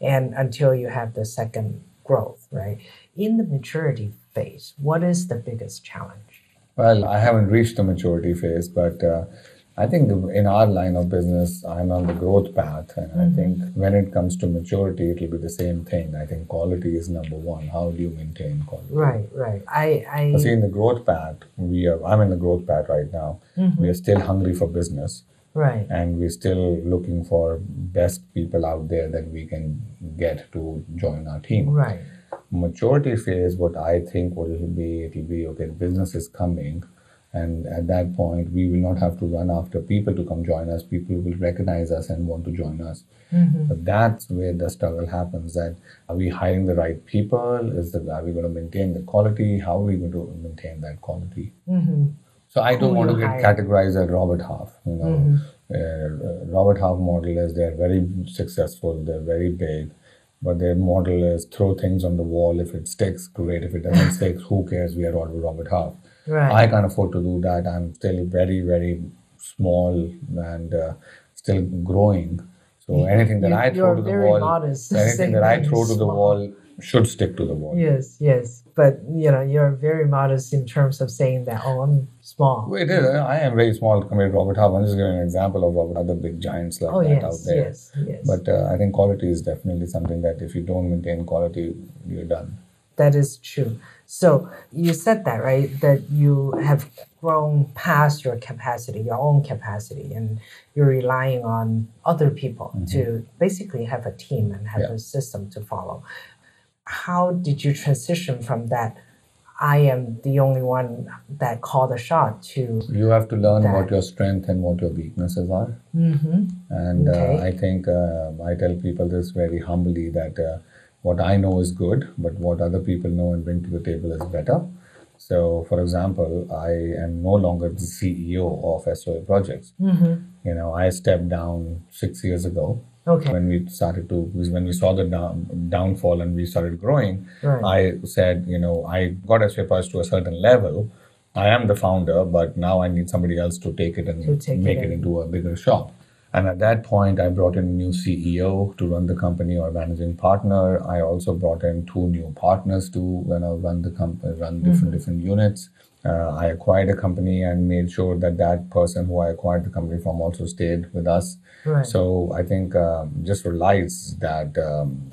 and 0.00 0.32
until 0.34 0.74
you 0.74 0.88
have 0.88 1.14
the 1.14 1.24
second 1.24 1.82
growth, 2.04 2.46
right? 2.50 2.78
In 3.16 3.36
the 3.36 3.44
maturity 3.44 4.12
phase, 4.32 4.74
what 4.78 5.02
is 5.02 5.26
the 5.26 5.34
biggest 5.34 5.84
challenge? 5.84 6.42
Well, 6.76 7.04
I 7.04 7.18
haven't 7.18 7.48
reached 7.48 7.76
the 7.76 7.82
maturity 7.82 8.34
phase, 8.34 8.68
but 8.68 9.02
uh, 9.02 9.24
I 9.78 9.86
think 9.86 10.08
the, 10.08 10.28
in 10.28 10.46
our 10.46 10.66
line 10.66 10.96
of 10.96 11.10
business, 11.10 11.62
I'm 11.64 11.92
on 11.92 12.06
the 12.06 12.14
growth 12.14 12.54
path. 12.54 12.96
And 12.96 13.12
I 13.12 13.24
mm-hmm. 13.24 13.36
think 13.36 13.74
when 13.74 13.94
it 13.94 14.12
comes 14.12 14.36
to 14.38 14.46
maturity, 14.46 15.10
it'll 15.10 15.28
be 15.32 15.36
the 15.36 15.50
same 15.50 15.84
thing. 15.84 16.14
I 16.14 16.24
think 16.24 16.48
quality 16.48 16.96
is 16.96 17.10
number 17.10 17.36
one. 17.36 17.68
How 17.68 17.90
do 17.90 18.02
you 18.02 18.10
maintain 18.10 18.62
quality? 18.66 18.94
Right, 18.94 19.28
right. 19.32 19.62
I, 19.68 20.32
So 20.32 20.38
see, 20.38 20.52
in 20.52 20.62
the 20.62 20.68
growth 20.68 21.04
path, 21.04 21.36
we 21.56 21.86
are, 21.86 22.02
I'm 22.04 22.22
in 22.22 22.30
the 22.30 22.36
growth 22.36 22.66
path 22.66 22.86
right 22.88 23.12
now. 23.12 23.40
Mm-hmm. 23.58 23.82
We 23.82 23.88
are 23.88 23.94
still 23.94 24.20
hungry 24.20 24.54
for 24.54 24.66
business 24.66 25.24
right, 25.56 25.86
and 25.90 26.18
we're 26.18 26.30
still 26.30 26.78
looking 26.80 27.24
for 27.24 27.58
best 27.60 28.22
people 28.34 28.64
out 28.64 28.88
there 28.88 29.08
that 29.08 29.28
we 29.28 29.46
can 29.46 29.82
get 30.16 30.52
to 30.52 30.84
join 30.94 31.26
our 31.26 31.40
team. 31.40 31.70
right. 31.70 32.00
maturity 32.50 33.16
phase, 33.16 33.56
what 33.56 33.76
I 33.76 34.00
think 34.00 34.34
what 34.34 34.50
it'll 34.50 34.68
be, 34.68 35.04
it'll 35.04 35.22
be 35.22 35.46
okay, 35.48 35.66
business 35.66 36.14
is 36.14 36.28
coming. 36.28 36.84
And 37.40 37.66
at 37.78 37.86
that 37.92 38.06
point, 38.20 38.52
we 38.58 38.64
will 38.70 38.84
not 38.88 38.98
have 39.04 39.18
to 39.20 39.26
run 39.36 39.50
after 39.50 39.80
people 39.92 40.14
to 40.18 40.24
come 40.30 40.42
join 40.52 40.70
us. 40.76 40.82
People 40.94 41.16
will 41.24 41.38
recognize 41.48 41.90
us 41.98 42.08
and 42.12 42.26
want 42.32 42.44
to 42.46 42.52
join 42.62 42.80
us. 42.90 43.04
But 43.70 43.84
that's 43.84 44.30
where 44.36 44.52
the 44.60 44.68
struggle 44.76 45.06
happens. 45.14 45.54
That 45.54 45.76
are 46.08 46.16
we 46.22 46.28
hiring 46.40 46.66
the 46.66 46.76
right 46.82 46.98
people? 47.14 47.72
Is 47.80 47.92
the 47.92 48.00
are 48.16 48.22
we 48.28 48.32
going 48.38 48.48
to 48.50 48.54
maintain 48.60 48.94
the 48.98 49.02
quality? 49.12 49.50
How 49.68 49.76
are 49.80 49.86
we 49.92 49.96
going 50.02 50.12
to 50.12 50.24
maintain 50.46 50.80
that 50.86 51.00
quality? 51.08 51.46
hmm 51.66 52.04
So 52.54 52.62
I 52.62 52.72
don't 52.76 52.90
Who 52.94 52.96
want 53.00 53.10
to 53.14 53.16
get 53.24 53.32
hire. 53.34 53.42
categorized 53.48 53.96
as 54.02 54.08
Robert 54.18 54.42
Half. 54.50 54.70
You 54.90 54.96
know, 55.00 55.14
uh, 55.78 55.78
uh, 55.78 56.44
Robert 56.56 56.78
Half 56.84 56.98
model 57.10 57.36
is 57.44 57.54
they're 57.58 57.76
very 57.84 58.00
successful, 58.40 59.02
they're 59.08 59.26
very 59.34 59.50
big, 59.50 59.90
but 60.40 60.58
their 60.64 60.76
model 60.76 61.24
is 61.34 61.44
throw 61.56 61.74
things 61.84 62.04
on 62.04 62.16
the 62.16 62.28
wall. 62.36 62.60
If 62.66 62.74
it 62.80 62.86
sticks, 62.96 63.26
great. 63.40 63.62
If 63.70 63.74
it 63.74 63.82
doesn't 63.88 64.12
stick, 64.20 64.36
who 64.48 64.66
cares? 64.74 64.96
We 64.96 65.04
are 65.10 65.16
all 65.22 65.26
Robert 65.48 65.68
Half. 65.76 65.94
Right. 66.26 66.52
I 66.52 66.66
can't 66.66 66.86
afford 66.86 67.12
to 67.12 67.20
do 67.22 67.40
that. 67.42 67.66
I'm 67.66 67.94
still 67.94 68.24
very, 68.26 68.60
very 68.60 69.02
small 69.38 69.94
and 70.36 70.74
uh, 70.74 70.94
still 71.34 71.62
growing. 71.62 72.40
So 72.80 73.04
anything 73.04 73.40
that 73.42 73.50
You- 73.50 73.56
I 73.56 73.70
throw 73.72 73.94
to 73.96 74.02
the 74.02 74.12
wall, 74.12 74.40
modest, 74.40 74.92
anything 75.04 75.32
that 75.32 75.42
I 75.42 75.62
throw 75.62 75.84
to 75.86 75.94
the 75.94 76.06
wall 76.06 76.52
should 76.78 77.06
stick 77.06 77.36
to 77.38 77.44
the 77.46 77.54
wall. 77.54 77.74
Yes, 77.76 78.16
yes. 78.20 78.62
But 78.74 79.00
you 79.10 79.30
know, 79.30 79.40
you're 79.40 79.70
very 79.70 80.06
modest 80.06 80.52
in 80.52 80.66
terms 80.66 81.00
of 81.00 81.10
saying 81.10 81.46
that, 81.46 81.62
oh, 81.64 81.80
I'm 81.80 82.08
small. 82.20 82.74
It 82.74 82.90
is. 82.90 83.04
I 83.06 83.38
am 83.38 83.56
very 83.56 83.72
small 83.74 84.02
compared 84.04 84.32
to 84.32 84.36
Robert 84.38 84.56
Half. 84.58 84.72
I'm 84.72 84.84
just 84.84 84.96
giving 84.96 85.16
an 85.16 85.22
example 85.22 85.66
of 85.66 85.74
Robert, 85.74 85.96
other 85.98 86.14
big 86.14 86.38
giants 86.40 86.80
like 86.82 86.92
Oh 86.92 87.02
that 87.02 87.24
out 87.24 87.32
yes, 87.32 87.44
there. 87.44 87.56
yes, 87.64 87.92
yes. 88.06 88.22
But 88.26 88.46
uh, 88.48 88.70
I 88.72 88.76
think 88.76 88.92
quality 88.92 89.28
is 89.30 89.40
definitely 89.42 89.86
something 89.86 90.20
that 90.22 90.42
if 90.42 90.54
you 90.54 90.62
don't 90.62 90.90
maintain 90.90 91.24
quality, 91.24 91.74
you're 92.06 92.24
done. 92.24 92.58
that 92.96 93.14
is 93.14 93.38
true. 93.38 93.78
So 94.06 94.48
you 94.72 94.94
said 94.94 95.24
that, 95.24 95.42
right? 95.42 95.68
That 95.80 96.08
you 96.10 96.52
have 96.62 96.88
grown 97.20 97.66
past 97.74 98.24
your 98.24 98.36
capacity, 98.36 99.00
your 99.00 99.18
own 99.18 99.42
capacity, 99.42 100.14
and 100.14 100.38
you're 100.74 100.86
relying 100.86 101.44
on 101.44 101.88
other 102.04 102.30
people 102.30 102.70
to 102.92 103.26
basically 103.38 103.84
have 103.84 104.06
a 104.06 104.12
team 104.12 104.52
and 104.52 104.68
have 104.68 104.82
Yeah. 104.82 104.92
a 104.92 104.98
system 104.98 105.50
to 105.50 105.60
follow. 105.60 106.04
How 106.84 107.32
did 107.32 107.64
you 107.64 107.72
transition 107.74 108.40
from 108.42 108.68
that? 108.68 108.96
I 109.58 109.78
am 109.78 110.20
the 110.22 110.38
only 110.38 110.62
one 110.62 111.08
that 111.38 111.62
called 111.62 111.90
the 111.90 111.98
shot 111.98 112.42
to 112.54 112.82
You 112.88 113.06
have 113.06 113.26
to 113.28 113.36
learn 113.36 113.62
That. 113.62 113.74
what 113.74 113.90
your 113.90 114.02
strength 114.02 114.48
and 114.50 114.62
what 114.62 114.80
your 114.82 114.90
weaknesses 114.90 115.50
are. 115.50 115.70
Mhm. 115.94 116.50
And 116.70 117.08
Okay. 117.08 117.38
uh, 117.38 117.48
I 117.48 117.50
think 117.62 117.88
uh, 117.88 118.32
I 118.50 118.54
tell 118.54 118.74
people 118.76 119.08
this 119.08 119.30
very 119.30 119.58
humbly 119.58 120.10
that 120.10 120.38
uh, 120.38 120.58
what 121.06 121.20
I 121.20 121.36
know 121.36 121.60
is 121.60 121.70
good, 121.72 122.00
but 122.18 122.34
what 122.34 122.60
other 122.60 122.80
people 122.80 123.10
know 123.10 123.32
and 123.32 123.44
bring 123.44 123.62
to 123.64 123.70
the 123.70 123.82
table 123.90 124.10
is 124.12 124.24
better. 124.36 124.58
So, 125.18 125.64
for 125.68 125.80
example, 125.80 126.30
I 126.52 126.70
am 127.04 127.22
no 127.22 127.34
longer 127.46 127.68
the 127.70 127.86
CEO 127.98 128.46
of 128.72 128.98
SOA 128.98 129.20
Projects. 129.30 129.72
Mm-hmm. 129.80 130.14
You 130.48 130.54
know, 130.54 130.74
I 130.74 130.90
stepped 130.90 131.28
down 131.28 131.82
six 131.90 132.22
years 132.24 132.44
ago 132.44 132.66
Okay. 133.08 133.32
when 133.32 133.46
we 133.48 133.56
started 133.68 134.08
to 134.12 134.16
when 134.56 134.64
we 134.70 134.72
saw 134.72 134.92
the 135.00 135.04
down, 135.04 135.46
downfall 135.74 136.20
and 136.22 136.34
we 136.34 136.44
started 136.44 136.80
growing. 136.84 137.26
Right. 137.42 137.64
I 137.76 138.06
said, 138.16 138.44
you 138.54 138.58
know, 138.58 138.84
I 138.84 138.98
got 139.30 139.48
SOA 139.50 139.64
Projects 139.70 139.92
to 139.92 140.00
a 140.00 140.04
certain 140.04 140.36
level. 140.48 140.90
I 141.44 141.46
am 141.56 141.66
the 141.68 141.76
founder, 141.76 142.24
but 142.24 142.56
now 142.56 142.74
I 142.82 142.88
need 142.88 143.08
somebody 143.14 143.38
else 143.38 143.58
to 143.58 143.72
take 143.82 143.96
it 144.02 144.08
and 144.08 144.24
To 144.26 144.36
take 144.48 144.58
make 144.58 144.78
it 144.78 144.84
it, 144.84 144.86
in. 144.86 144.92
into 144.98 145.20
a 145.20 145.26
bigger 145.36 145.54
shop. 145.66 145.92
And 146.32 146.48
at 146.48 146.58
that 146.58 146.84
point, 146.84 147.18
I 147.20 147.28
brought 147.28 147.56
in 147.56 147.64
a 147.64 147.76
new 147.82 147.90
CEO 147.90 148.76
to 148.76 148.86
run 148.86 149.06
the 149.06 149.14
company 149.14 149.56
or 149.56 149.70
managing 149.70 150.16
partner. 150.16 150.82
I 150.86 151.00
also 151.00 151.34
brought 151.34 151.62
in 151.62 151.86
two 151.86 152.08
new 152.08 152.32
partners 152.36 152.90
to 152.90 152.98
you 152.98 153.38
know, 153.38 153.56
run 153.56 153.82
the 153.82 153.90
company, 153.90 154.34
run 154.38 154.62
different 154.62 154.92
different 154.92 155.22
units. 155.22 155.70
Uh, 156.04 156.36
I 156.36 156.46
acquired 156.46 156.88
a 156.88 156.96
company 156.96 157.42
and 157.42 157.68
made 157.68 157.90
sure 157.90 158.16
that 158.18 158.36
that 158.36 158.70
person 158.70 159.06
who 159.06 159.18
I 159.18 159.30
acquired 159.30 159.64
the 159.64 159.70
company 159.70 160.00
from 160.00 160.20
also 160.20 160.46
stayed 160.46 160.92
with 160.92 161.06
us. 161.06 161.36
Right. 161.64 161.84
So 161.84 162.32
I 162.32 162.42
think 162.44 162.76
um, 162.76 163.12
just 163.24 163.44
realize 163.44 164.16
that 164.20 164.56
um, 164.58 165.10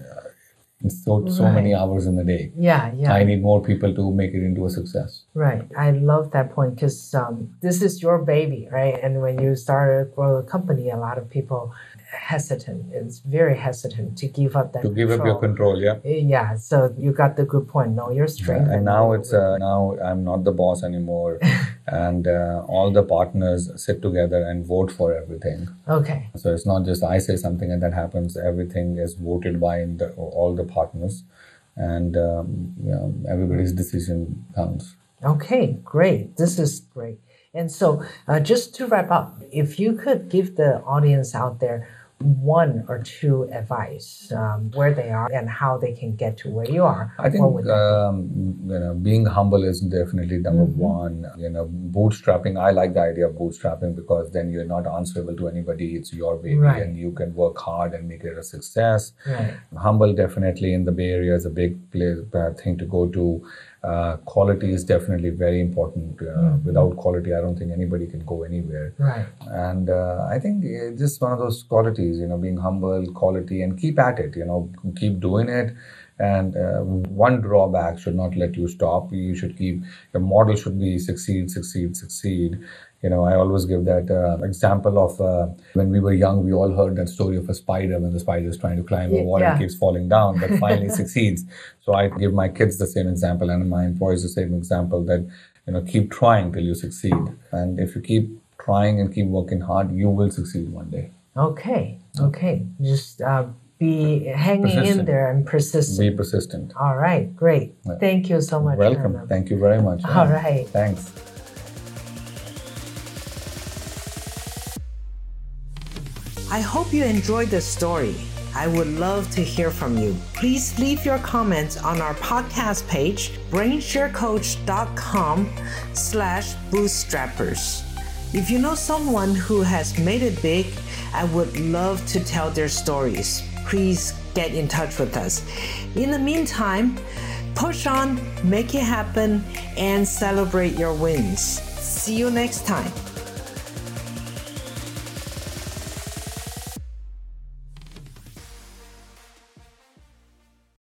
uh, 0.84 0.88
it's 0.88 1.04
so 1.04 1.26
so 1.28 1.52
many 1.52 1.74
hours 1.74 2.06
in 2.06 2.16
the 2.16 2.24
day. 2.24 2.52
yeah, 2.58 2.92
yeah. 2.96 3.14
I 3.14 3.24
need 3.24 3.42
more 3.42 3.62
people 3.62 3.94
to 3.94 4.12
make 4.12 4.34
it 4.34 4.44
into 4.44 4.66
a 4.66 4.70
success. 4.70 5.24
Right. 5.34 5.64
I 5.78 5.92
love 5.92 6.32
that 6.32 6.54
point 6.54 6.76
because 6.76 7.14
um, 7.14 7.56
this 7.62 7.82
is 7.82 8.02
your 8.02 8.20
baby, 8.20 8.68
right? 8.72 9.00
And 9.02 9.22
when 9.22 9.42
you 9.42 9.56
start 9.56 10.10
to 10.10 10.16
grow 10.16 10.38
a 10.38 10.44
company, 10.44 10.90
a 10.90 10.98
lot 10.98 11.18
of 11.18 11.30
people 11.30 11.74
hesitant. 12.14 12.86
It's 12.94 13.20
very 13.20 13.58
hesitant 13.58 14.18
to 14.20 14.28
give 14.28 14.56
up 14.56 14.74
that 14.74 14.84
To 14.84 14.90
give 14.90 15.12
up 15.12 15.26
your 15.26 15.40
control. 15.40 15.74
control, 15.76 16.04
yeah. 16.04 16.12
Yeah. 16.36 16.56
So 16.56 16.94
you 16.98 17.12
got 17.12 17.36
the 17.36 17.44
good 17.44 17.68
point. 17.68 17.92
Know 17.92 18.12
your 18.12 18.28
strength. 18.28 18.70
and 18.70 18.86
know 18.86 18.92
now 19.10 19.12
it's 19.14 19.34
uh, 19.34 19.58
now 19.58 19.96
I'm 20.04 20.24
not 20.24 20.44
the 20.44 20.52
boss 20.52 20.84
anymore, 20.84 21.40
and 21.88 22.28
uh, 22.28 22.64
all 22.68 22.92
the 22.92 23.04
partners 23.04 23.70
sit 23.76 24.02
together 24.02 24.42
and 24.44 24.66
vote 24.66 24.92
for 24.92 25.14
everything. 25.14 25.68
okay. 25.88 26.30
So 26.36 26.54
it's 26.54 26.66
not 26.66 26.86
just 26.86 27.04
I 27.04 27.18
say 27.20 27.36
something 27.36 27.72
and 27.72 27.82
that 27.84 27.94
happens. 27.94 28.38
Everything 28.38 28.98
is 28.98 29.14
voted 29.16 29.60
by 29.60 29.86
the, 29.86 30.12
all 30.16 30.56
the 30.56 30.64
partners, 30.64 31.24
and 31.76 32.16
um, 32.18 32.74
you 32.84 32.92
know, 32.92 33.14
everybody's 33.30 33.74
decision 33.74 34.46
counts. 34.56 34.96
Okay, 35.24 35.80
great. 35.84 36.36
This 36.38 36.60
is 36.60 36.82
great. 36.82 37.20
And 37.56 37.72
so, 37.72 38.04
uh, 38.28 38.40
just 38.40 38.74
to 38.76 38.88
wrap 38.88 39.12
up, 39.12 39.40
if 39.52 39.80
you 39.80 39.94
could 39.94 40.28
give 40.28 40.56
the 40.56 40.82
audience 40.84 41.36
out 41.36 41.60
there 41.60 41.88
one 42.24 42.86
or 42.88 43.00
two 43.04 43.44
advice 43.52 44.32
um, 44.36 44.72
where 44.74 44.94
they 44.94 45.10
are 45.10 45.30
and 45.32 45.50
how 45.50 45.78
they 45.78 45.94
can 45.94 46.16
get 46.16 46.38
to 46.38 46.50
where 46.50 46.70
you 46.70 46.84
are, 46.84 47.14
I 47.20 47.30
think 47.30 47.42
what 47.44 47.54
would 47.54 47.66
that 47.66 47.74
um, 47.74 48.18
you 48.68 48.80
know 48.80 48.94
being 48.94 49.26
humble 49.26 49.64
is 49.64 49.82
definitely 49.82 50.38
number 50.38 50.64
Mm-hmm. 50.64 50.80
one. 50.80 51.26
You 51.38 51.50
know, 51.50 51.66
bootstrapping. 51.98 52.60
I 52.60 52.72
like 52.72 52.94
the 52.94 53.02
idea 53.02 53.28
of 53.28 53.36
bootstrapping 53.36 53.96
because 53.96 54.32
then 54.32 54.52
you're 54.52 54.66
not 54.66 54.88
answerable 54.88 55.36
to 55.38 55.48
anybody. 55.48 55.96
It's 55.96 56.14
your 56.14 56.38
baby, 56.38 56.58
Right. 56.58 56.82
and 56.84 56.98
you 56.98 57.12
can 57.12 57.34
work 57.36 57.58
hard 57.60 57.94
and 57.94 58.08
make 58.08 58.24
it 58.24 58.38
a 58.38 58.44
success. 58.44 59.14
Right. 59.28 59.54
Humble 59.78 60.14
definitely 60.14 60.74
in 60.74 60.86
the 60.86 60.92
Bay 60.92 61.12
Area 61.12 61.36
is 61.36 61.46
a 61.46 61.50
big 61.50 61.78
place, 61.92 62.20
uh, 62.34 62.52
thing 62.64 62.78
to 62.78 62.86
go 62.86 63.08
to. 63.08 63.28
Uh, 63.84 64.16
quality 64.26 64.72
is 64.72 64.84
definitely 64.86 65.30
very 65.30 65.60
important. 65.62 66.22
Uh, 66.22 66.26
Mm-hmm. 66.26 66.66
Without 66.68 66.96
quality, 66.98 67.34
I 67.34 67.42
don't 67.42 67.58
think 67.58 67.72
anybody 67.72 68.08
can 68.08 68.20
go 68.26 68.44
anywhere. 68.44 68.94
Right. 68.98 69.26
And 69.48 69.90
uh, 69.90 70.28
I 70.30 70.40
think 70.40 70.64
it's 70.64 71.00
just 71.00 71.22
one 71.22 71.32
of 71.32 71.40
those 71.40 71.64
qualities, 71.64 72.18
you 72.20 72.28
know, 72.28 72.38
being 72.38 72.58
humble, 72.58 73.06
quality, 73.14 73.62
and 73.62 73.78
keep 73.78 74.00
at 74.00 74.20
it. 74.20 74.36
You 74.36 74.46
know, 74.46 74.70
keep 74.96 75.20
doing 75.20 75.50
it. 75.50 75.74
And 76.20 76.56
uh, 76.56 76.80
one 77.26 77.42
drawback 77.42 78.00
should 78.00 78.16
not 78.16 78.36
let 78.38 78.56
you 78.56 78.68
stop. 78.68 79.12
You 79.12 79.36
should 79.36 79.58
keep 79.58 79.82
your 80.14 80.22
model 80.22 80.56
should 80.56 80.80
be 80.80 81.00
succeed, 81.00 81.50
succeed, 81.52 81.98
succeed. 81.98 82.60
You 83.04 83.10
know, 83.10 83.26
I 83.26 83.36
always 83.36 83.66
give 83.66 83.84
that 83.84 84.10
uh, 84.10 84.42
example 84.46 84.98
of 84.98 85.20
uh, 85.20 85.54
when 85.74 85.90
we 85.90 86.00
were 86.00 86.14
young, 86.14 86.46
we 86.46 86.54
all 86.54 86.72
heard 86.74 86.96
that 86.96 87.10
story 87.10 87.36
of 87.36 87.50
a 87.50 87.54
spider 87.54 88.00
when 88.00 88.14
the 88.14 88.20
spider 88.20 88.48
is 88.48 88.58
trying 88.58 88.78
to 88.78 88.84
climb 88.84 89.12
a 89.12 89.22
wall 89.22 89.42
yeah. 89.42 89.52
and 89.52 89.60
keeps 89.62 89.76
falling 89.76 90.08
down, 90.08 90.40
but 90.40 90.50
finally 90.58 90.88
succeeds. 91.02 91.44
So 91.82 91.94
I 91.94 92.08
give 92.08 92.34
my 92.34 92.48
kids 92.48 92.78
the 92.78 92.88
same 92.88 93.10
example 93.10 93.50
and 93.50 93.70
my 93.70 93.84
employees 93.84 94.24
the 94.24 94.30
same 94.30 94.54
example 94.54 95.04
that 95.04 95.30
you 95.68 95.74
know 95.74 95.82
keep 95.82 96.12
trying 96.12 96.54
till 96.54 96.64
you 96.64 96.76
succeed, 96.76 97.22
and 97.52 97.78
if 97.78 97.94
you 97.94 98.02
keep 98.02 98.30
trying 98.58 99.02
and 99.02 99.14
keep 99.14 99.28
working 99.28 99.60
hard, 99.60 99.92
you 99.92 100.10
will 100.10 100.32
succeed 100.32 100.70
one 100.70 100.90
day. 100.90 101.12
Okay. 101.36 102.00
Okay. 102.20 102.66
Just 102.82 103.22
uh, 103.22 103.48
be 103.80 104.24
hanging 104.26 104.86
in 104.86 105.04
there 105.04 105.30
and 105.30 105.46
persistent. 105.46 106.00
Be 106.00 106.16
persistent. 106.16 106.74
All 106.80 106.96
right. 106.96 107.36
Great. 107.36 107.76
Thank 108.00 108.30
you 108.30 108.40
so 108.40 108.62
much. 108.62 108.78
Welcome. 108.78 109.18
Anna. 109.18 109.28
Thank 109.28 109.50
you 109.50 109.58
very 109.60 109.82
much. 109.82 110.06
All 110.06 110.28
right. 110.28 110.68
Thanks. 110.70 111.12
I 116.54 116.62
hope 116.62 116.94
you 116.94 117.04
enjoyed 117.04 117.50
this 117.50 117.66
story. 117.66 118.16
I 118.54 118.68
would 118.68 118.86
love 118.86 119.32
to 119.32 119.42
hear 119.42 119.72
from 119.72 119.98
you. 119.98 120.16
Please 120.36 120.78
leave 120.78 121.04
your 121.04 121.18
comments 121.18 121.78
on 121.78 122.00
our 122.00 122.14
podcast 122.14 122.88
page, 122.88 123.32
brainsharecoach.com 123.50 125.50
slash 125.94 126.54
bootstrappers. 126.70 127.82
If 128.36 128.52
you 128.52 128.60
know 128.60 128.76
someone 128.76 129.34
who 129.34 129.64
has 129.64 129.98
made 129.98 130.22
it 130.22 130.40
big, 130.44 130.68
I 131.12 131.24
would 131.24 131.60
love 131.60 132.06
to 132.10 132.24
tell 132.24 132.52
their 132.52 132.70
stories. 132.70 133.42
Please 133.66 134.14
get 134.36 134.54
in 134.54 134.68
touch 134.68 135.00
with 135.00 135.18
us. 135.18 135.42
In 135.96 136.12
the 136.12 136.20
meantime, 136.20 137.00
push 137.56 137.88
on, 137.88 138.22
make 138.48 138.76
it 138.76 138.84
happen, 138.84 139.44
and 139.76 140.08
celebrate 140.08 140.78
your 140.78 140.94
wins. 140.94 141.42
See 141.42 142.16
you 142.16 142.30
next 142.30 142.68
time. 142.68 142.92